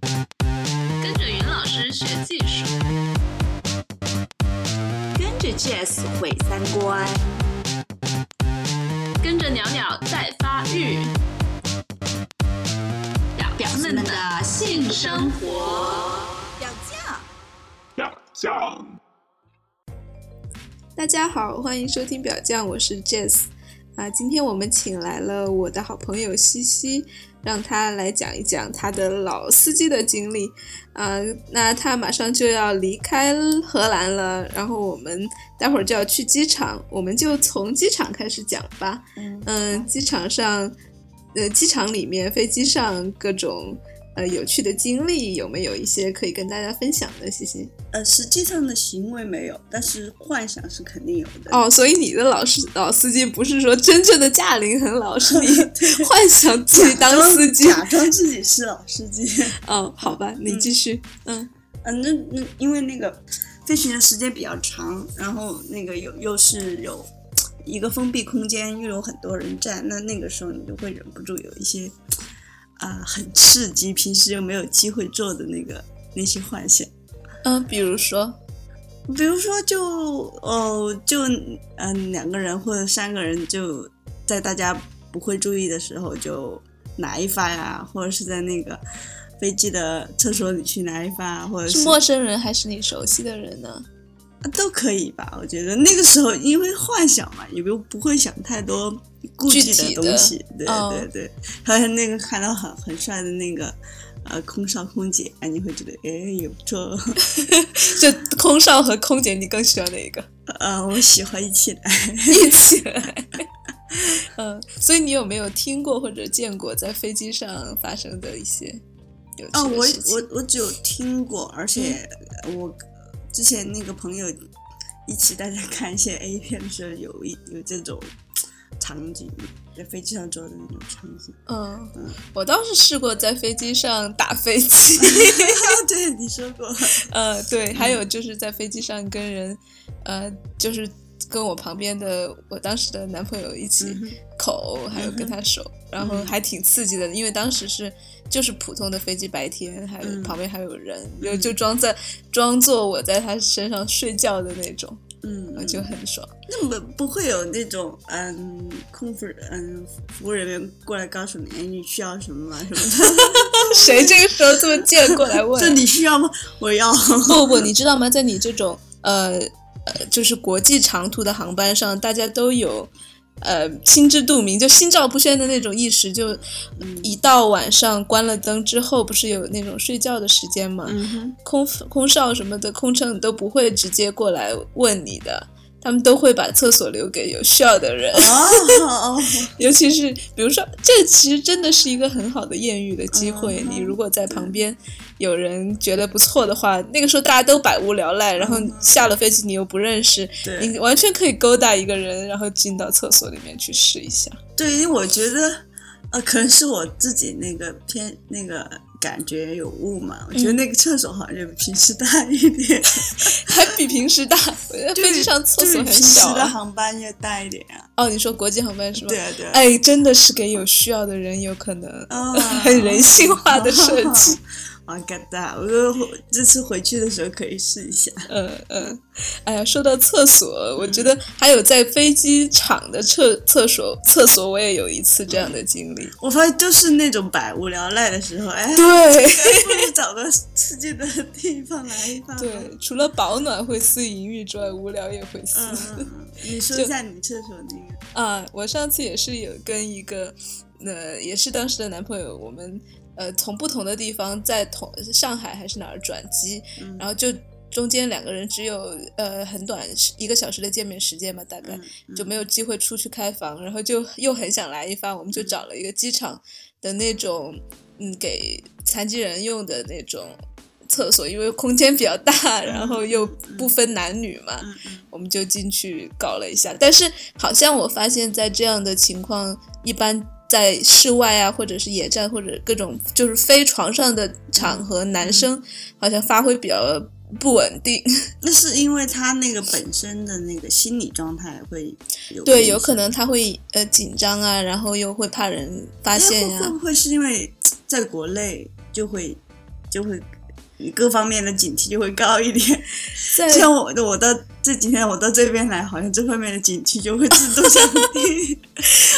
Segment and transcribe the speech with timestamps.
[0.00, 2.64] 跟着云老师学技术，
[5.18, 7.06] 跟着 Jazz 毁三观，
[9.22, 11.04] 跟着袅袅在发育，
[13.56, 16.18] 表们的性生活。
[16.58, 17.16] 表酱，
[17.94, 18.86] 表酱，
[20.96, 23.44] 大家好，欢迎收听表酱，我是 Jazz
[23.96, 24.10] 啊。
[24.10, 27.04] 今天我们请来了我的好朋友西西，
[27.48, 30.46] 让他来讲一讲他的老司机的经历
[30.92, 31.18] 啊。
[31.50, 35.26] 那他马上就要离开荷兰了，然后我们
[35.58, 39.02] 待会儿就要去机场，我们就从机场开始讲吧。
[39.46, 40.70] 嗯，机场上，
[41.36, 43.74] 呃，机场里面，飞机上各种
[44.18, 47.30] 呃有趣的经历，有没有一些可以跟大家分享的？
[47.30, 47.68] 西西。
[47.92, 51.56] 呃，实际上的行为没有，但是幻想是肯定有的。
[51.56, 55.46] 哦，所以你的老师老司机不是说真正的驾龄很老，是你
[56.04, 59.24] 幻想自己当司机，假装自己是老司机。
[59.68, 61.00] 哦，好吧，你继续。
[61.26, 61.48] 嗯
[61.84, 63.22] 嗯，那那因为那个
[63.66, 67.06] 飞行的时间比较长，然后那个有又是有
[67.64, 71.88] 一个封闭空间，又有很多人站，那那个时候你就会忍不住有一些
[72.78, 75.84] 啊、很刺激，平时又没有机会做的那个
[76.14, 76.86] 那些幻想。
[77.44, 78.32] 嗯，比如说，
[79.16, 79.82] 比如说就
[80.42, 81.22] 哦，就
[81.76, 83.88] 嗯两个人或者三个人就
[84.26, 84.80] 在大家
[85.12, 86.60] 不会注意的时候就
[86.96, 88.78] 拿一发呀，或者是在那个
[89.40, 93.82] 飞机的厕所里去拿一发，或者是陌生人还是你熟悉的人呢？
[94.52, 95.36] 都可以吧？
[95.40, 98.90] 我觉得那个时候因为幻想嘛，也不不会想太多
[99.36, 101.30] 顾忌具体的东西，对哦对对，
[101.62, 103.74] 还有那个看到很很帅的那个。
[104.24, 106.94] 呃，空少空姐，哎，你会觉得哎也不错。
[107.98, 110.22] 就空少和空姐，你更喜欢哪一个？
[110.60, 111.80] 呃，我喜欢一起来。
[112.12, 113.14] 一起来。
[114.36, 118.66] 嗯，所以你有没有听过或者见过在飞机上发生的一些
[119.38, 119.86] 有趣哦，我？
[120.12, 122.06] 我我只有听过，而且
[122.54, 122.76] 我
[123.38, 124.28] 之前那个朋友
[125.06, 127.96] 一起大家看一些 A 片的时候，有一有这种
[128.80, 129.30] 场景，
[129.76, 131.32] 在飞机上做的那种场景。
[131.46, 131.88] 嗯，
[132.34, 134.98] 我倒是试过在飞机上打飞机。
[135.86, 136.66] 对，你说过。
[137.12, 139.56] 呃，对，还有就是在飞机上跟人，
[140.04, 140.28] 呃，
[140.58, 140.90] 就是
[141.28, 147.92] 跟我旁边的我当时的男朋友一起嗯口，还有跟他手，然后还挺刺激的，因为当时是
[148.30, 151.94] 就是普通的飞机，白天还有、嗯旁边还有人，就就装在
[152.32, 156.26] 装作我在他身上睡觉的那种，嗯，我就很爽。
[156.50, 162.58] 那么不会有那种嗯空服嗯服务人员过来告诉你，哎，你需要什么吗？
[162.58, 163.22] 什么的？
[163.76, 165.60] 谁这个时候这么贱过来问？
[165.60, 166.30] 这你需要吗？
[166.58, 166.90] 我要。
[167.26, 168.08] 不不，你知道吗？
[168.08, 169.38] 在你这种呃
[169.86, 172.88] 呃，就是国际长途的航班上，大家都有
[173.40, 176.12] 呃心知肚明，就心照不宣的那种意识。
[176.12, 176.36] 就
[177.02, 180.86] 一到晚上关了灯之后，不是有那种睡觉的时间嘛？
[180.88, 185.46] 嗯，空空少什么的，空乘都不会直接过来问你的。
[185.80, 188.12] 他们都会把厕所留给有需要的人，
[189.58, 193.60] 尤其是比如说，这其实真的是一个很好的艳遇的机会。
[193.62, 194.76] 嗯你如果在旁边
[195.18, 204.30] 有人觉得不错的话，那个时候大家都百无聊赖，然后下了飞机你又不认识，对你完全可以勾搭一个人，然后进到厕所里面去试一下。
[204.56, 205.54] 对，因为我觉得，
[206.10, 208.68] 呃，可能是我自己那个偏那个
[209.00, 210.18] 感觉有雾嘛。
[210.28, 212.82] 我觉得那个厕所好像就比平时大一点，
[213.46, 214.36] 还比平时大，
[214.70, 216.48] 我觉得飞机上厕所很小、啊平时的。
[216.48, 217.84] 航班要大一点啊。
[217.96, 219.08] 哦，你说国际航班是吧？
[219.08, 222.32] 对啊对啊哎，真的是给有需要的人有可能啊
[222.62, 224.38] 很人性化的设计。
[224.88, 225.54] 啊，尴尬！
[225.60, 228.10] 我说这次回去的时候可以试一下。
[228.30, 228.98] 嗯嗯，
[229.44, 236.08] 哎呀，说到厕所，我觉得还有在飞机场的厕厕所，厕所我也有一次这样的经历。
[236.22, 239.26] 我发现就是那种百无聊赖的时候，哎，对
[239.64, 242.34] 不如找个刺激的地方来一发。
[242.36, 242.50] 对，
[242.80, 245.58] 除了保暖会私淫欲之外，无聊也会私。
[245.58, 248.22] 嗯，嗯嗯，你说一下你厕所那个。
[248.22, 250.34] 啊，我上次也是有跟一个，
[250.86, 252.80] 呃，也是当时的男朋友，我们
[253.18, 256.96] 呃从不同的地方在同上海还是哪儿转机，嗯。
[256.98, 257.30] 然后就
[257.70, 259.86] 中间两个人只有呃很短
[260.16, 262.24] 一个小时的见面时间吧，大概、嗯就。
[262.24, 266.40] 没有机会出去开房，然后就又很想来一发，我们就找了一个机场
[266.80, 267.54] 的那种
[267.98, 270.28] 嗯给残疾人用的那种。
[270.90, 273.26] 厕所因为空间比较大，然后又
[273.58, 274.58] 不分男女嘛，
[275.10, 279.54] 我们就进去搞了一下，但是好像我发现，在这样的情况，
[279.84, 280.18] 一般
[280.48, 285.62] 在室外啊，或者是野战，或者各种就是非床上的场合，男生
[285.98, 286.98] 好像发挥比较
[287.38, 288.02] 不稳定。
[288.40, 291.94] 那是因为他那个本身的那个心理状态会
[292.30, 297.52] 有对，有可能他会呃紧张啊，然后又会怕人发哎现呀、会会不会是因为
[297.86, 299.36] 在国内就会
[299.90, 300.22] 就会你
[300.94, 302.82] 各方面的警惕就会高一点。
[303.36, 304.28] 在像我我到
[304.62, 308.58] 这几天我到这边来，好像这方面的警惕就会自动降低。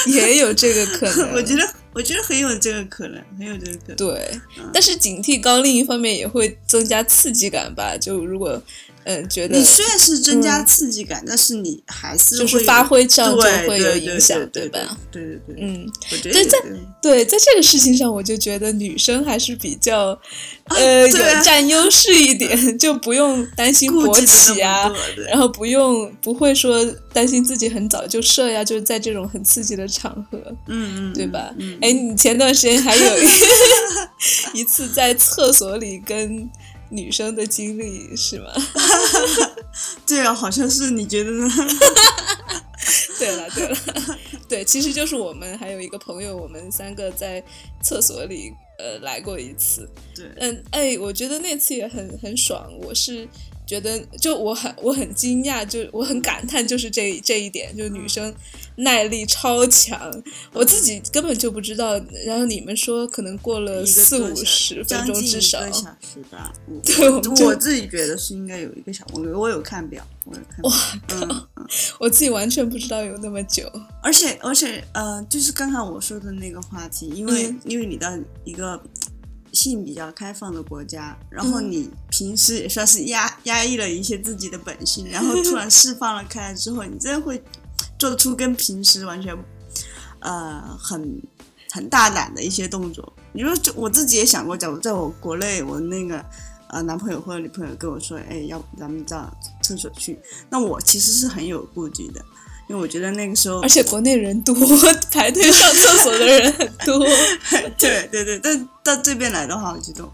[0.13, 3.97] 也有这个可能， 我觉得我觉得很有这个可能，很有这个可能。
[3.97, 4.31] 对，
[4.73, 7.97] 但是警惕高，另一方面也会增加刺激感吧。
[7.97, 8.61] 就如果
[9.05, 14.79] 嗯觉得你虽然是增加刺激感，但是你还是就是发挥上就会有影响，对吧？？
[15.11, 16.65] 对对对，嗯，我觉得对在有
[17.03, 20.19] 对对，在这个事情上，我就觉得女生还是比较
[20.67, 24.91] 呃有占优势一 点，就不用担心顾勃起啊
[25.29, 30.39] 然后不用不会说担心自己很早就射呀，就是在这种很刺激的场合，
[30.69, 31.53] 嗯嗯，对吧？
[31.59, 33.19] 嗯，哎、你前段时间还有
[34.53, 36.49] 一 次在厕所里跟
[36.91, 38.53] 女生的经历是吗？
[40.07, 41.49] 对啊，好像是你觉得呢？
[43.19, 43.77] 对 了对了，
[44.49, 47.43] 对，其实就是我们还有一个朋友，我们三个在
[47.83, 52.71] 厕所里呃来过一次，对，嗯，哎，我觉得那次也很很爽。
[52.83, 53.29] 我是
[53.71, 58.35] 觉得，就我很我很惊讶，就我很感叹，就是这这一点，就女生
[58.79, 59.97] 耐力超强，
[60.53, 61.93] 我自己根本就不知道。
[62.27, 66.53] 然后你们说可能过了四五十分钟至少个，小时吧。
[66.85, 67.09] 对
[67.47, 70.73] 我自己觉得是应该有一个小，我我有看表，我有看表。
[71.21, 71.67] 嗯，嗯
[72.01, 73.71] 我自己完全不知道有那么久。
[74.03, 78.11] 而且而且呃，就是刚刚我说的那个话题，因为、嗯因为你到
[78.43, 78.83] 一个
[79.53, 87.43] 性比较开放的国家，然后嗯你平时也算是压压抑了一些自己的本性，然后突然 释放了开来之后，你真的会
[87.99, 89.37] 做出跟平时完全
[90.21, 91.23] 呃很
[91.71, 93.13] 很大胆的一些动作。
[93.33, 96.25] 你说就我自己也想过，假如在我国内，我那个
[96.69, 99.33] 呃男朋友或者女朋友跟我说，哎，要不咱们到
[99.63, 100.19] 厕所去，
[100.49, 102.25] 那我其实是很有顾忌的。
[102.71, 104.55] 因为我觉得那个时候而，且国内人多，
[105.11, 107.05] 排队上厕所的人很多。
[107.77, 110.09] 对对对，但到这边来的话，我觉得，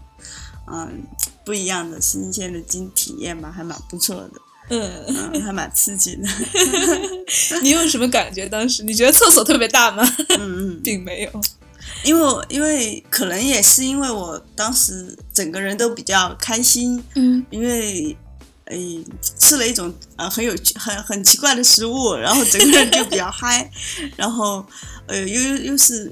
[0.65, 1.03] 嗯，
[1.45, 4.31] 不一样的新鲜的经体验吧，还蛮不错的，
[4.69, 6.27] 嗯，嗯，还蛮刺激的
[7.61, 8.47] 你有什么感觉？
[8.49, 10.03] 当时你觉得厕所特别大吗？
[10.29, 11.41] 嗯嗯，并没有。
[12.03, 18.17] 因为因为可能也是因为我当时整个人都比较开心，嗯因为。
[18.69, 19.03] 诶，
[19.39, 23.69] 吃了一种呃很有趣很很奇怪的食物，然后整个人就比较嗨，
[24.15, 24.65] 然后
[25.07, 26.11] 呃又又又是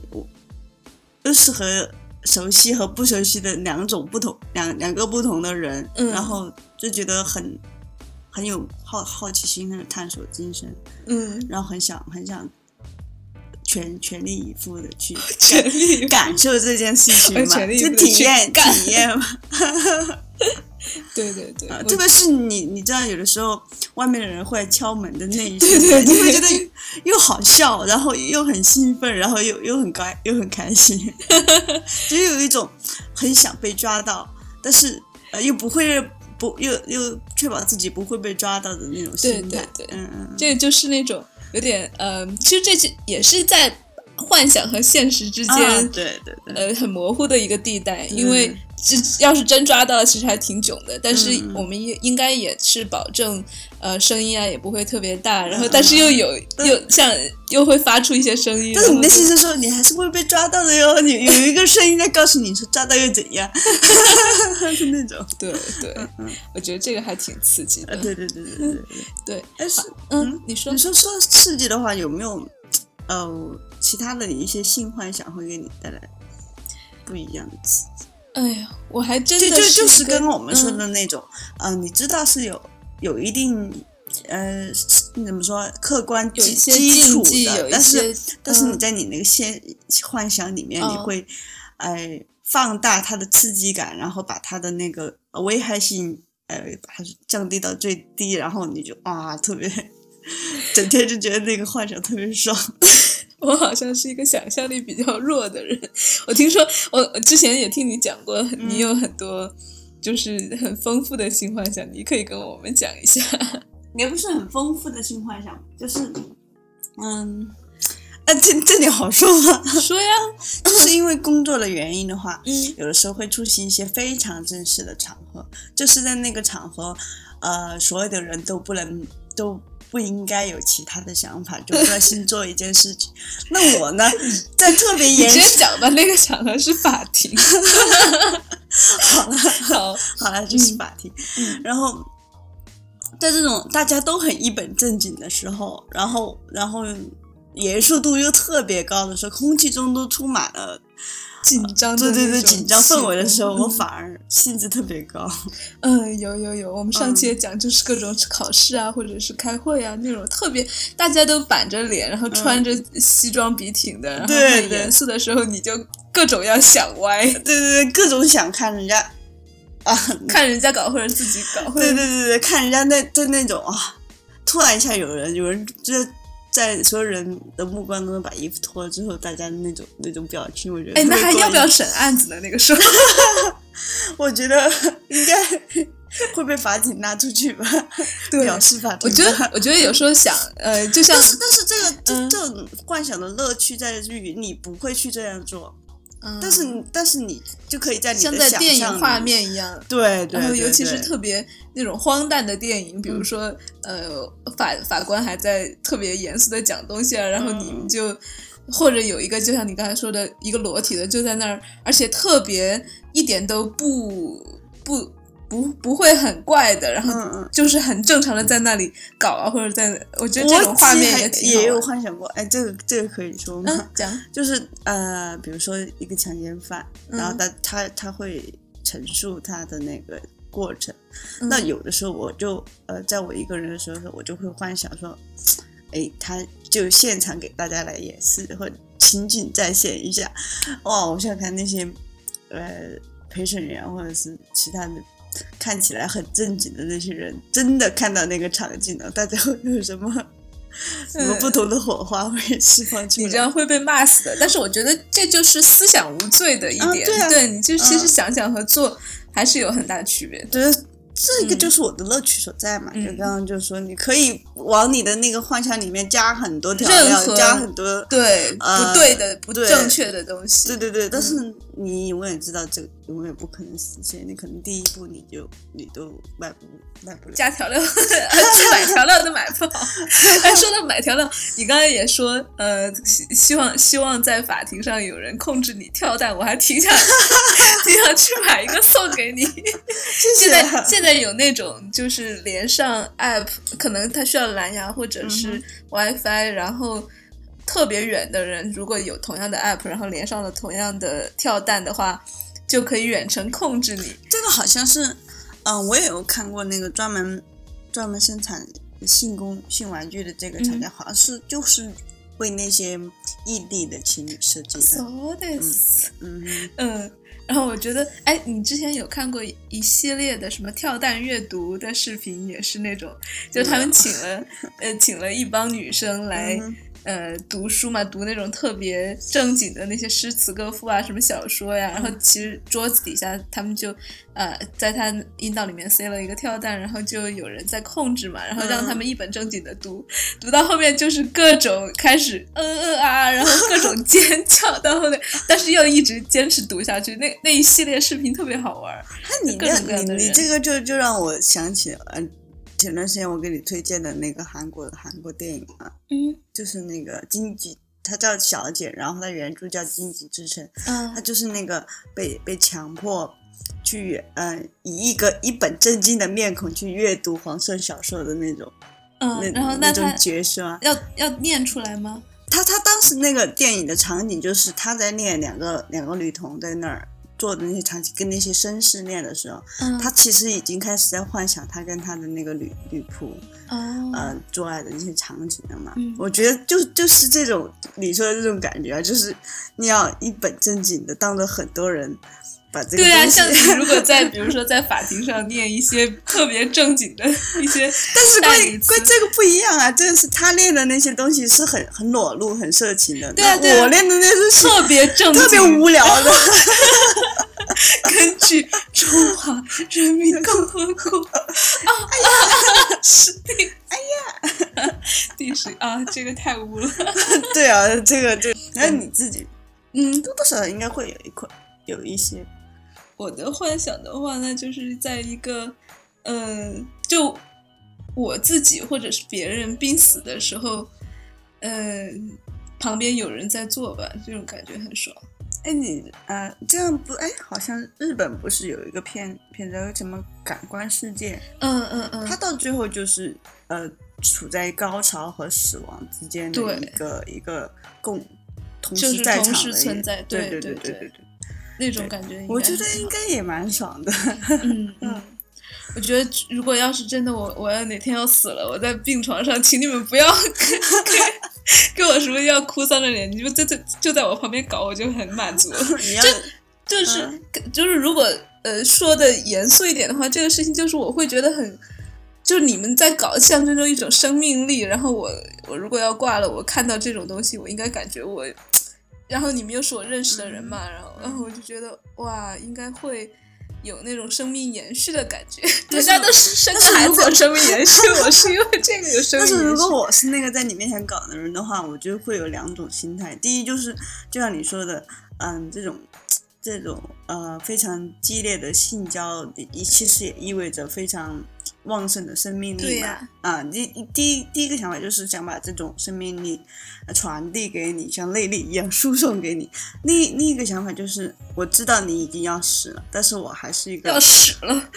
[1.24, 1.90] 又是和
[2.24, 7.60] 熟悉和不熟悉的两种不同两两个不同的人，嗯然后就觉得很
[8.32, 10.74] 很有好好奇心，很有探索精神，
[11.08, 12.48] 嗯，然后很想很想
[13.64, 19.26] 全全力以赴的去 全力感受这件事情嘛，就体验干体验嘛。
[21.14, 23.62] 对对对，特别是你，你知道，有的时候
[23.96, 26.70] 外面的人会来敲门的那一瞬间，你会觉得
[27.04, 31.14] 又好笑，然后又很兴奋，然后又又很开，又很开心，
[32.10, 32.70] 就有一种
[33.14, 34.28] 很想被抓到，
[34.62, 35.02] 但是
[35.32, 36.02] 呃又不会
[36.38, 39.66] 不又又确保自己不会被抓到的那种心态。
[39.74, 39.86] 对。
[39.86, 43.70] 对对嗯嗯，这个就是那种有点呃，其实这是也是在
[44.16, 51.00] 幻想和现实之间、啊，对对对，呃很模糊的一个地带，因为这要是真抓到了，其实还挺囧的。
[51.02, 53.44] 但是嗯我们也应该也是保证，
[53.80, 57.12] 呃，声音啊也不会特别大，然后嗯但是又有又像
[57.50, 63.50] 又会发出一些声音，但是你然后内心是说你还是会被抓到的哟，你有一个声音在告诉你说抓到又怎样，
[64.76, 65.26] 是那种。
[65.40, 65.52] 对
[65.82, 65.96] 对，
[66.54, 67.94] 我觉得这个还挺刺激的。
[67.94, 68.82] 啊，对对对对对对。
[69.26, 72.48] 对， 但是，嗯，你说你说说刺激的话，有没有
[73.08, 73.28] 呃
[73.86, 76.02] 其他的一些性幻想会给你带来
[77.06, 78.06] 不一样的刺激？
[78.34, 81.24] 哎呀，我还真就的就就是跟跟我们说嗯的那种，
[81.60, 82.60] 呃，你知道是有
[83.02, 83.72] 有一定
[84.28, 84.72] 呃
[85.14, 89.62] 怎么说客观基基础的，但是些但是你嗯在你那个现
[90.02, 91.28] 幻想里面，你哦会
[91.78, 99.72] 呃放大它的刺激感，然后把它的那个危害性呃把它降低到最低，然后你就啊特别。
[100.74, 102.58] 整天就觉得那个幻想特别爽，
[103.46, 105.80] 我好像是一个想象力比较弱的人。
[106.28, 109.54] 我听说，我我之前也听你讲过，嗯你有很多
[110.02, 113.22] 就是很丰富的性幻想，你可以跟我们讲一下。
[113.98, 116.12] 也不是很丰富的性幻想，就是，
[117.02, 117.50] 嗯，
[118.26, 119.64] 啊，这这里好说吗？
[119.80, 120.12] 说呀，
[120.66, 126.94] 就是因为工作的原因的话，嗯有的时候会出席一些非常正式的场合，就是在那个场合，
[127.40, 129.02] 呃，所有的人都不能
[129.34, 129.58] 都
[129.96, 133.10] 不应该有其他的想法，就专心做一件事情。
[133.50, 134.04] 那我呢，
[134.58, 137.34] 在特别你严直接讲的，那个场合是法庭。
[139.02, 141.10] 好了，好，好了，就是法庭。
[141.64, 142.06] 然后
[143.18, 146.84] 在这种大家都很一本正经的时候，然后然后
[147.56, 150.80] 严肃度又特别高的时候，空气中都充满了
[151.44, 155.30] 紧张的对对对紧张氛围的时候， 我反而兴致特别高。
[155.82, 157.16] 嗯，有有有，我们上嗯。
[157.16, 165.72] 期也讲，就是各种考试啊，或者是开会啊那种特别大家都板着脸，然后穿着西装笔挺的，然后嗯对对很严肃的时候，你就
[166.12, 169.00] 各种要想歪，对对对，各种想看人家
[169.84, 169.96] 啊，
[170.28, 173.96] 看人家搞或者自己搞，对对对对，看人家那对那种啊，
[174.46, 175.94] 突然一下有人有人就
[176.56, 181.68] 在所有人的目光中把衣服脱了之后，大家的那种那种表情，我觉得哎，那还要不要？
[181.68, 182.40] 审案子呢？
[182.40, 182.82] 那个时候，
[184.16, 184.72] 我觉得
[185.10, 185.46] 应该
[186.34, 187.66] 会被法警拉出去吧，
[188.32, 188.98] 对表示法。
[189.02, 195.76] 我觉得，我觉得有时候想，呃，就像但是但是这个这、嗯这种幻想的乐趣在于你不会去这样做，
[196.26, 196.40] 嗯。
[196.42, 204.28] 但是你但是你就可以在像在电影画面一样，对对，然后尤其是特别那种荒诞的电影，比如说、呃
[204.58, 207.88] 法法官还在特别严肃的讲东西啊，然后你们嗯。
[207.88, 208.18] 就。
[208.72, 214.44] 或者有一个，就像你刚才说的，一个裸体的就在那儿，而且特别一点都不
[214.84, 215.08] 不
[215.64, 223.72] 不不会很怪的，然后就是很正常的在那里搞啊，或者在，我觉得这种画面其实还也有幻想过，哎，这个这个可以说吗？
[223.72, 230.22] 嗯，讲， 就是呃，比如说一个强奸犯，嗯然后他他他会陈述他的那个
[230.52, 230.94] 过程。
[231.42, 235.18] 嗯那有的时候我就呃，在我一个人的时候，我就会幻想说，
[235.94, 236.38] 哎，他
[236.70, 240.30] 就现场给大家来演示，或者情景再现一下。
[240.84, 241.88] 哇，我想看那些
[242.50, 242.90] 呃
[243.30, 244.94] 陪审员或者是其他的。
[245.60, 250.12] 看起来很正经的那些人，真的看到那个场景了，大家会有什么
[251.10, 253.26] 什么不同的火花会释放出来？
[253.26, 254.38] 你这样会被骂死的。
[254.40, 258.98] 但是我觉得这就是思想无罪的一点，啊对啊你就其实嗯想想和做
[259.32, 260.48] 还是有很大区别的。
[260.48, 262.92] 觉得这个就是我的乐趣所在嘛。
[262.94, 268.02] 嗯就刚刚就说，你可以往你的那个幻想里面加很多调料，加很多。
[268.10, 270.68] 对，呃不对的、不对正确的东西。
[270.68, 276.66] 对对对，但是你永远知道这个永远不可能实现，你可能第一步你就你都迈不
[277.06, 277.36] 迈不了。
[277.36, 279.80] 加调料， 去买调料都买不好。
[280.44, 286.92] 哎，说到买调料，你刚才也说，呃，希希望希望在法庭上有人控制你跳蛋，我还挺想
[287.84, 289.46] 挺想去买一个送给你。
[290.38, 297.08] 现在现在有那种就是连上 app，可能它需要蓝牙或者是 WiFi，、然后
[297.66, 302.24] 特别远的人如果有同样的 app，然后连上了同样的跳蛋的话，
[302.68, 304.16] 就可以远程控制你。
[304.30, 305.16] 这个好像是，
[305.64, 307.42] 嗯、我也有看过那个专门
[307.92, 308.66] 专门生产
[309.06, 311.92] 性工性玩具的这个厂家，好像是就是
[312.38, 313.00] 为那些
[313.46, 315.38] 异地的情侣设计的。
[315.40, 317.12] This，嗯，嗯，
[317.48, 323.16] 然后我觉得，哎，你之前有看过一系列的什么跳蛋阅读的视频，也是那种，
[323.52, 324.46] 就他们请了，
[324.82, 333.96] 呃，请了一帮女生来，嗯呃，读书嘛，读那种特别正经的那些诗词歌赋啊，什么小说呀，然后其实桌子底下他们就，
[334.34, 340.04] 呃，在他阴道里面塞了一个跳蛋，然后就有人在控制嘛，然后让他们一本正经的读，
[340.42, 349.06] 读到后面就是各种开始嗯嗯啊，然后各种尖叫，到后面，但是又一直坚持读下去，那那一系列视频特别好玩儿。
[349.30, 352.22] 那你这你你这个就就让我想起了，呃，
[352.86, 361.84] 前段时间我给你推荐的那个韩国的韩国电影啊，嗯就是那个荆棘，它叫小姐，然后它原著叫荆棘之城，它嗯就是那个
[362.16, 363.34] 被被强迫
[363.84, 368.72] 去呃以一个一本正经的面孔去阅读黄色小说的那种
[369.20, 370.78] 那嗯，然后那种角色啊。
[370.84, 372.22] 要要念出来吗？
[372.52, 383.28] 他他当时那个电影的场景就是他在念两个两个女童在那儿做的那些场景，跟那些绅士恋的时候，嗯，他其实已经开始在幻想他跟他的那个女女仆
[383.70, 385.94] 哦，呃做爱的那些场景了嘛。
[385.98, 389.36] 嗯我觉得就就是这种你说的这种感觉啊，就是
[389.76, 392.18] 你要一本正经的当着很多人
[392.76, 397.26] 把这个对啊，像你 如果在比如说在法庭上念一些特别正经的
[397.62, 398.52] 一些但是关
[398.86, 403.28] 关这个不一样啊，这个是他练的那些东西是很很裸露、很色情的。
[403.28, 406.32] 那对啊对啊我练的那是特别正经、特别无聊的。
[408.04, 408.62] 根据
[408.94, 413.54] 中华人民共和国 啊啊是第
[413.90, 414.96] 哎呀
[415.38, 416.90] 第十啊，这个太污了。
[417.54, 419.48] 对啊，这个这个，那你自己
[419.94, 421.48] 嗯，多多少少应该会有一块
[421.86, 422.46] 有一些。
[423.18, 425.74] 我的幻想的话那，就是在一个，
[426.24, 427.38] 嗯、就
[428.14, 430.88] 我自己或者是别人濒死的时候，
[431.62, 432.32] 嗯、
[432.80, 435.16] 旁边有人在做吧，这种感觉很爽。
[435.64, 441.36] 哎，你啊、这样不哎，好像日本不是有一个片片叫什么《感官世界》？
[441.60, 443.36] 嗯嗯嗯，它到最后就是
[443.68, 443.90] 呃，
[444.22, 448.20] 处在高潮和死亡之间的一个一个共
[448.80, 451.25] 同同时在场的存在对对对对对对。
[451.80, 454.12] 那种感觉我觉得应该也蛮爽的。
[454.64, 455.22] 嗯嗯。
[455.96, 461.16] 我觉得，如果要是真的我我要哪天要死了，我在病床上，请你们不要 跟跟
[461.96, 465.72] 跟我说要哭丧着脸，你就在这就在我旁边搞，我就很满足。
[466.04, 466.24] 你要
[466.86, 467.42] 就是、嗯
[467.72, 468.28] 就是，如果
[468.64, 471.80] 呃说的严肃一点的话，这个事情就是我会觉得很，
[472.44, 475.32] 就是你们在搞象征着一种生命力，然后我
[475.68, 478.46] 我如果要挂了，我看到这种东西，我应该感觉我，
[479.28, 483.32] 然后你们又是我认识的人嘛，然后然后我就觉得哇，应该会。
[483.84, 489.54] 有那种生命延续的感觉，人家都是生个孩子有生命延续，我是因为 这个有生命延续。
[489.54, 493.36] 但是如果我是那个在你面前搞的人的话，我觉得会有两种心态。
[493.36, 493.96] 第一就是
[494.32, 495.06] 就像你说的，
[495.38, 496.00] 嗯，这种
[496.60, 499.46] 这种呃非常激烈的性交，
[499.84, 501.44] 其实也意味着非常
[501.86, 503.08] 旺盛的生命力嘛。
[503.08, 506.60] 呀啊，第第一第一个想法就是想把这种生命力
[507.08, 509.70] 呃传递给你，像内力一样 输送给你。
[510.04, 514.90] 另另一个想法就是，我知道你已经要死了，但是我还是一个要死了，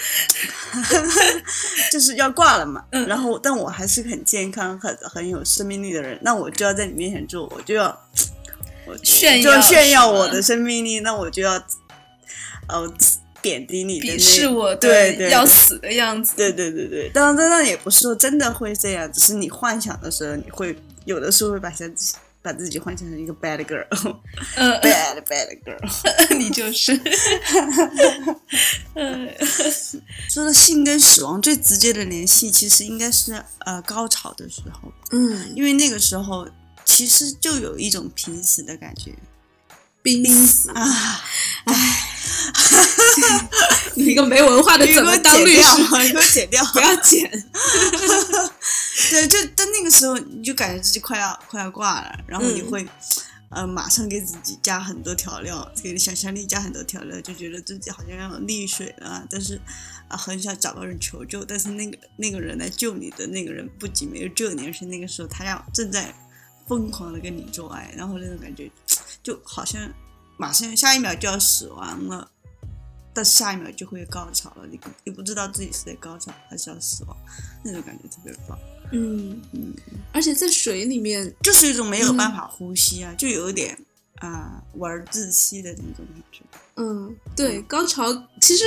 [1.93, 2.85] 就是要挂了嘛。
[2.91, 7.97] 嗯然后，但我还是很健康、很很有生命力的人，那我就要在你面前做，我就要
[8.87, 11.53] 我炫耀就炫耀我的生命力，那我就要
[12.69, 12.93] 呃
[13.49, 16.35] 贬低你的那鄙视我的对要死的样子。
[16.37, 20.77] 对对对对，当然当然也不是说真的会这样，只是你幻想的时候，你会
[21.07, 24.19] 有的时候会把自己把自己幻想成一个 bad girl，bad
[24.57, 24.81] 嗯
[25.27, 25.79] ，bad girl。
[26.39, 26.93] 你就是。
[28.95, 29.29] 嗯
[30.31, 36.47] 说到性跟死亡最直接的联系，其实应该是呃高潮的时候，嗯，因为那个时候
[36.85, 39.13] 其实就有一种濒死的感觉
[40.03, 40.85] 濒死，啊。
[43.97, 45.83] 你一个没文化的怎么当律师？
[46.03, 47.31] 你给我剪掉， 不要剪。
[49.11, 52.87] 对，就在那个时候，你就感觉自己快要快要挂了，然后你嗯会、
[53.51, 59.61] 呃马上给自己加很多调料，给想象力加很多调料，就觉得自己好像要溺水了啊，但是
[60.09, 66.15] 啊很想找个人求救，但是那个那个人来救你的那个人不仅没有救你，而且那个时候他要正在
[66.67, 68.71] 疯狂的跟你做爱，然后那种感觉
[69.23, 69.81] 就好像
[70.39, 72.31] 马上下一秒就要死亡了。
[73.13, 77.17] 但下一秒就会高潮了，你不你不知道自己是在高潮还是要死亡，
[77.65, 78.57] 那种感觉特别棒。
[78.93, 79.75] 嗯嗯，
[80.13, 83.77] 而且在水里面，就是一种没有办法呼吸啊，就有点
[84.21, 86.43] 啊、玩窒息的那种感觉。
[86.77, 88.07] 嗯，对，高潮
[88.41, 88.65] 其实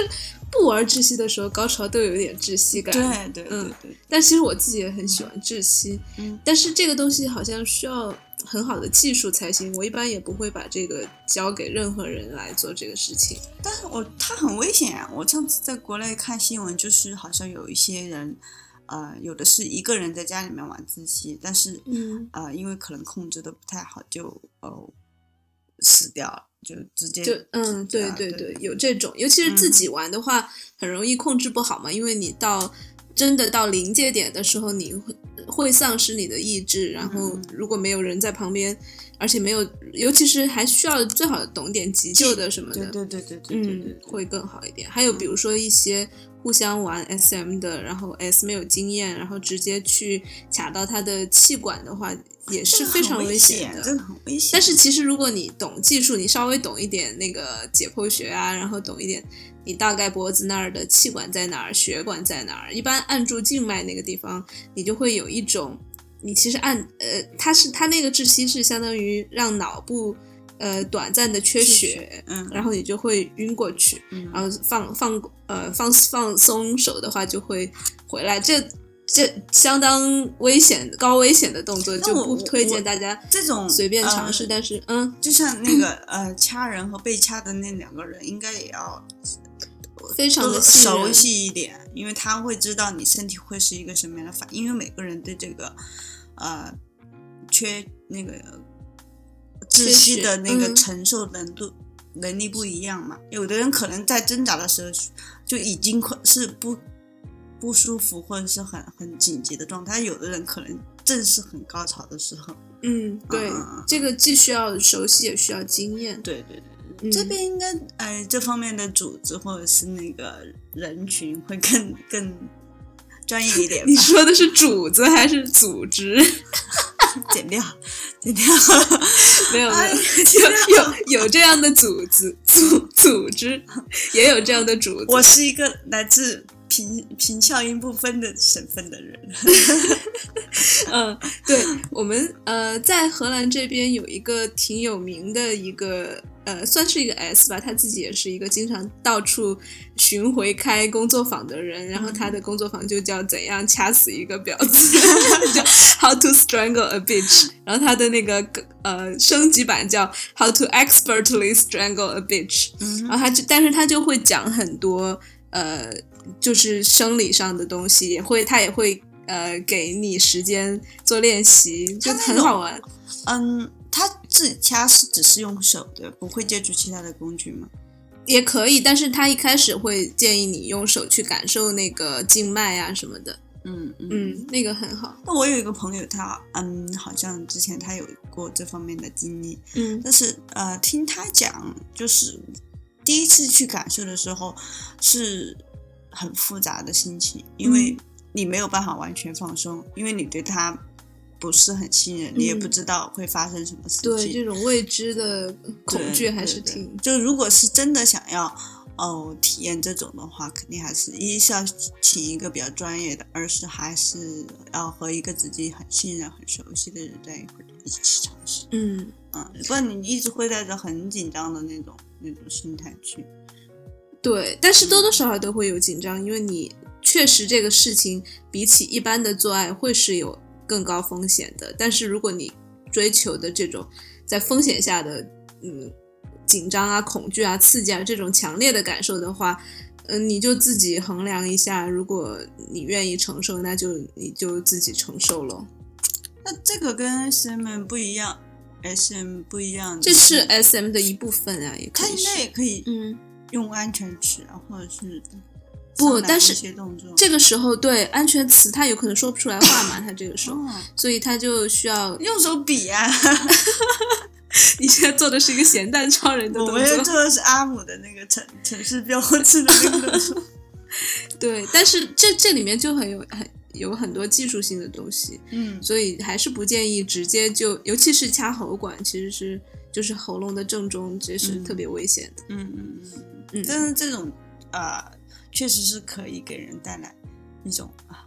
[0.52, 2.94] 不玩窒息的时候，高潮都有点窒息感。
[2.94, 8.14] 对对嗯对对，但其实我自己也很喜欢窒息，嗯但是这个东西好像需要
[8.46, 9.74] 很好的技术才行。
[9.74, 13.40] 我一般也不会把这个交给任何人来做这个事情。
[13.64, 15.10] 但是我它很危险啊！
[15.14, 18.38] 我上次在国内看新闻，就是好像有一些人，
[18.88, 24.94] 呃，有的是一个人在家里面玩自习，但是嗯呃，因为可能控制的不太好，就呃
[25.80, 32.72] 死掉了，就直接就嗯，对对对，有这种，尤其是自己玩的话，很容易控制不好嘛，因为你到
[33.16, 35.16] 真的到临界点的时候，你会
[35.48, 38.76] 会丧失你的意志，然后嗯如果没有人在旁边，
[39.18, 44.90] 而且没有，尤其是还需要最好懂点急救的什么的，对对对对对对对嗯，，会更好一点。
[44.90, 46.08] 还有比如说一些
[46.42, 52.16] 互相玩 SM 的，然后 S 没有经验，然后直接去卡到他的气管的话，
[52.50, 53.82] 也是非常危险的。
[53.84, 54.50] 真的很危险。
[54.54, 59.24] 但是其实如果你懂技术，你稍微懂一点那个解剖学啊，然后懂一点，
[59.64, 64.44] 你大概脖子那儿的气管在哪儿，血管在哪儿，一般按住静脉那个地方，
[64.76, 65.78] 你就会有一种，
[66.22, 70.16] 你其实按呃，它是它那个窒息是相当于让脑部
[70.58, 77.72] 呃短暂的缺缺血血，嗯然后你就会晕过去，嗯然后放放呃放放松手的话就会
[78.08, 78.64] 回来，这。
[79.14, 84.44] 这相当危险、高危险的动作，就不推荐大家这种随便尝试。
[84.46, 89.06] 呃但是，嗯，就像那个呃掐人和被掐的那两个人，应该也要
[90.16, 95.76] 非常的熟悉一点，因为他会知道你身体会是一个什么样的反应，因为每个人对这个
[96.36, 96.74] 呃
[97.50, 98.34] 缺那个
[99.70, 101.74] 窒息的那个嗯承受能度、
[102.16, 103.18] 能力不一样嘛。
[103.30, 104.92] 有的人可能在挣扎的时候
[105.46, 106.78] 就已经快是不
[107.60, 112.56] 不舒服或者是很很紧急的状态，有的人可能正是很高潮的时候。
[112.84, 116.20] 嗯，对，啊这个既需要熟悉，也需要经验。
[116.22, 116.71] 对对对。
[117.02, 122.34] 嗯、这边应该呃这方面的组织或者是那个人群会更更
[123.26, 123.96] 专业一点 你。
[123.96, 126.18] 说的是主子还是组织？
[127.34, 127.62] 剪掉，
[128.22, 128.46] 剪掉。
[129.52, 130.86] 没有没哎有，有
[131.16, 133.62] 有有这样的组织组组织，
[134.14, 135.06] 也有这样的组织。
[135.10, 136.46] 我是一个来自贫
[136.82, 139.20] 平平翘音不分的省份的人。
[140.92, 141.18] 嗯，
[141.48, 141.58] 对
[141.92, 149.58] 我们呃，在荷兰这边有一个挺有名的一个呃，算是一个 S 吧，他自己也是一个经常到处
[149.96, 155.00] 巡回开工作坊的人，然后他的工作坊就叫怎样掐死一个婊子，
[155.54, 155.64] 叫
[156.00, 158.46] How to Strangle a Bitch，然后他的那个
[158.84, 162.72] 呃升级版叫 How to Expertly Strangle a Bitch，
[163.08, 165.20] 然后他就但是他就会讲很多
[165.52, 165.90] 呃，
[166.40, 169.02] 就是生理上的东西，也会他也会。
[169.28, 172.82] 呃，给你时间做练习，就很好玩。
[173.28, 177.70] 嗯，他自己掐是只是用手的，不会借助其他的工具吗？
[178.26, 183.40] 也可以，但是他一开始会建议你用手去感受那个静脉啊什么的。
[183.64, 185.16] 嗯嗯，那个很好。
[185.26, 189.58] 那我有一个朋友，他嗯，好像之前他有过这方面的经历。
[189.76, 192.38] 嗯，但是呃，听他讲，就是
[193.06, 194.54] 第一次去感受的时候
[195.00, 195.56] 是
[196.12, 197.98] 很复杂的心情，因为。
[198.34, 200.72] 你没有办法完全放松，因为你对他
[201.38, 204.10] 不是很信任，你也不知道会发生什么事情。
[204.10, 206.96] 对，这种未知的恐惧还是挺……
[207.00, 208.46] 就如果是真的想要
[208.98, 211.62] 哦体验这种的话，肯定还是一是要
[212.02, 218.66] 请一个比较专业的，二是还是要和一个自己很信任、很熟悉的人在一块一起尝试。
[218.72, 223.26] 嗯嗯，不然你一直会带着很紧张的那种那种心态去。
[224.22, 226.74] 对，但是多多少少都会有紧张，因为你。
[227.04, 231.74] 确实，这个事情比起一般的做爱会是有更高风险的。
[231.76, 232.54] 但是，如果你
[232.92, 233.84] 追求的这种
[234.24, 235.20] 在风险下的
[235.64, 235.92] 嗯
[236.46, 239.60] 紧张啊、恐惧啊、刺激啊这种强烈的感受的话，
[240.06, 242.38] 嗯，你就自己衡量一下，如果
[242.70, 245.68] 你愿意承受，那就你就自己承受了。
[246.46, 248.40] 那这个跟 SM 不一样
[248.84, 252.10] ，SM 不一样，这是 SM 的一部分啊，也可以。
[252.12, 253.18] 它应该也可以，嗯，
[253.52, 255.22] 用安全词啊，或者是。
[255.98, 256.56] 不，但是
[257.16, 260.58] 这个时候对安全词他有可能说不出来话嘛， 他这个时候，
[260.96, 263.08] 所以他就需要用手比啊。
[264.80, 270.44] 你现在做的是一个咸蛋超人的动作，我做的是阿姆的那个城城市标志的那个。
[271.38, 279.60] 对，但是这这里面就很有很有很多技术性的东西，嗯，所以还是不建议直接就，尤其是掐喉管，其实是
[279.92, 282.44] 就是喉咙的正中，这是特别危险的。
[282.50, 284.32] 嗯嗯嗯嗯，但是这种
[284.72, 285.12] 啊。
[285.54, 287.14] 确实是可以给人带来
[287.66, 288.26] 一种啊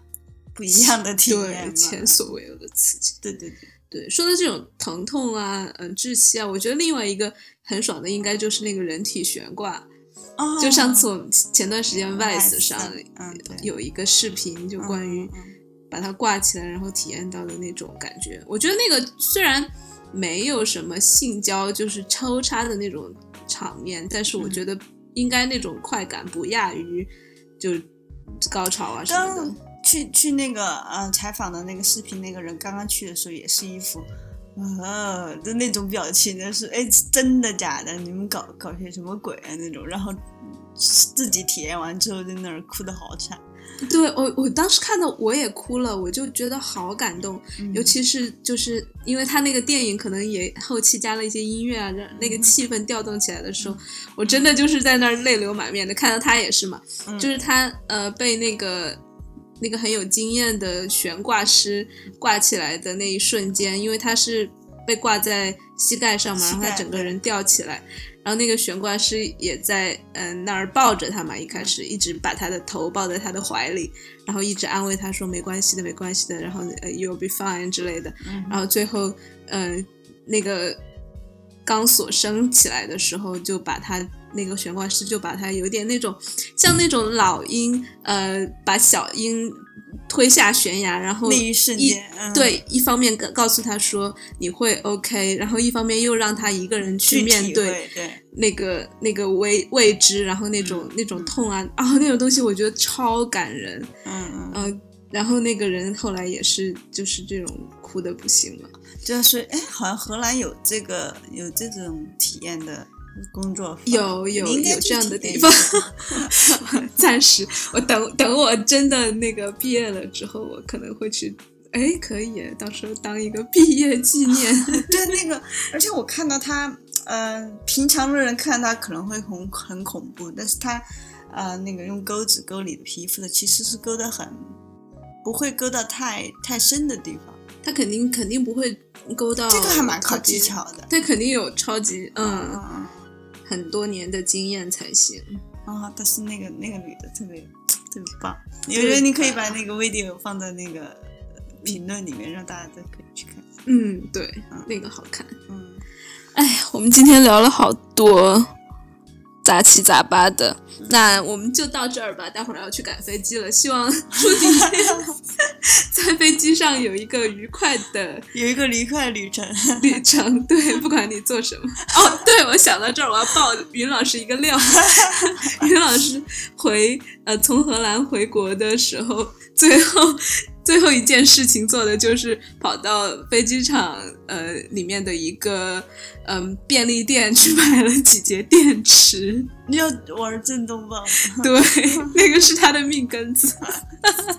[0.53, 3.15] 不一样的体验，前所未有的刺激。
[3.23, 3.57] 对对对
[3.89, 7.33] 对，说到这种疼痛啊，嗯，窒息啊，我觉得另外一个
[7.63, 9.89] 很爽的应该就是那个人体悬挂。
[10.37, 10.61] 哦。
[10.61, 12.79] 就上次我们前段时间 Vice 上
[13.15, 15.27] 嗯有一个视频，就关于
[15.91, 18.45] 把它挂起来然后体验到的那种感觉。
[18.47, 19.67] 我觉得那个虽然
[20.13, 23.11] 没有什么性交，就是抽插的那种
[23.49, 24.79] 场面，但是我觉得。
[25.14, 27.07] 应该那种快感不亚于
[27.59, 27.70] 就
[28.50, 29.55] 高潮啊什么的。
[29.83, 34.03] 去去那个呃采访的那个视频，那个人刚刚去的时候也是一副
[34.57, 37.92] 呃的那种表情，就是哎真的假的？
[37.94, 39.87] 你们搞搞些什么鬼啊那种？
[39.87, 40.11] 然后
[40.74, 43.38] 自己体验完之后在那儿哭的好惨。
[43.90, 47.40] 对我，我当时看到我也哭了，我就觉得好感动，
[47.74, 53.77] 尤其是就是因为他那个电影可能也后期加了一些音乐啊，让那个气氛调动起来的时候，
[54.16, 55.92] 我真的就是在那儿泪流满面的。
[55.92, 56.81] 看到他也是嘛，
[57.18, 58.96] 就是他呃被那个
[59.61, 61.87] 那个很有经验的悬挂师
[62.18, 64.48] 挂起来的那一瞬间，因为他是
[64.87, 67.83] 被挂在膝盖上嘛，然后他整个人吊起来。
[68.25, 73.93] 然后那个悬挂师也在嗯那儿抱着他嘛，一开始一直把他的头抱在他的怀里，
[74.27, 78.13] 然后一直安慰他说没关系的，没关系的，然后呃 you'll be fine 之类的。
[78.51, 79.15] 然后最后
[79.49, 79.85] 嗯
[80.25, 80.75] 那个
[81.65, 86.17] 钢索升起来的时候，就把他那个悬挂师就把他有点那种
[86.57, 89.53] 像那种老鹰呃把小鹰。
[90.14, 91.53] 推下悬崖，然后一
[92.33, 97.90] 对，一方面告告诉他说你会 OK，然后一方面又让他一个人去面对
[98.37, 103.85] 那个那个未未知，然后那种那种痛啊啊那种东西，我觉得超感人。
[104.05, 108.68] 嗯嗯，然后那个人后来也是就是这种哭的不行了。
[109.05, 112.87] 就是哎，好像荷兰有这个有这种体验的。
[113.33, 115.50] 工作有有有这样的地方，
[116.96, 121.37] 暂时我等等我真的那个毕业了之后，我可能会去。
[121.72, 124.64] 哎，可以，到时候当一个毕业纪念。
[124.88, 130.81] 对，那个，而且我看到他，呃，平常的人看他可能会很很恐怖，但是他，
[131.33, 134.24] 呃，那个用钩子勾你的皮肤的，其实是勾的很，
[135.24, 137.35] 不会勾到太太深的地方。
[137.61, 138.72] 他肯定肯定不会
[139.16, 139.48] 勾到。
[139.50, 140.87] 这个还蛮靠技巧的。
[140.88, 142.87] 他肯定有超级嗯。
[143.55, 145.23] 很多年的经验才行
[145.64, 145.93] 啊！
[145.97, 148.37] 但是那个那个女的特别特别棒。
[148.67, 150.97] 我觉得你可以把那个 video 放在那个
[151.62, 153.37] 评论里面，让大家都可以去看。
[153.67, 154.29] 嗯，对，
[154.67, 155.25] 那个好看。
[155.49, 155.77] 嗯，
[156.35, 158.45] 哎呀，我们今天聊了好多
[159.45, 160.57] 杂七杂八的，
[160.89, 162.31] 那我们就到这儿吧。
[162.31, 164.59] 待会儿要去赶飞机了，希望 祝你
[165.93, 169.47] 在飞机上有一个愉快的 有一个愉快旅程。
[169.83, 170.43] 旅程。
[170.47, 171.63] 对，不管你做什么。
[171.97, 174.59] 哦，对，我想到这儿，我要爆云老师一个料。
[175.63, 176.23] 云老师
[176.57, 180.01] 回呃从荷兰回国的时候，最后
[180.64, 185.83] 最后一件事情做的就是跑到飞机场呃里面的一个
[186.27, 189.44] 嗯、便利店去买了几节电池。
[189.68, 191.42] 你要玩震动棒吗？
[191.42, 191.53] 对，
[192.14, 193.55] 那个是他的命根子。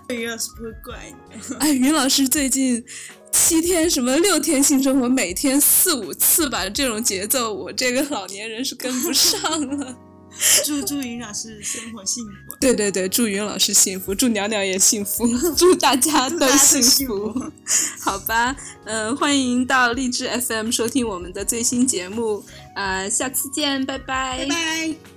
[0.09, 1.55] 于老师不会怪你。
[1.59, 2.83] 哎，云老师最近
[3.31, 9.39] 七天什么六天性生活，每天四五次吧，这种节奏我这个老年人是跟不上
[9.77, 9.95] 了。
[10.65, 12.56] 祝祝云老师生活幸福。
[12.60, 17.52] 对对对，祝云老师幸福，祝娘娘也幸福， 祝大家都幸福。
[18.02, 22.43] 好吧，嗯、欢迎到荔枝 FM 收听我们的最新节目，
[22.76, 25.14] 啊、下次见，拜拜拜拜。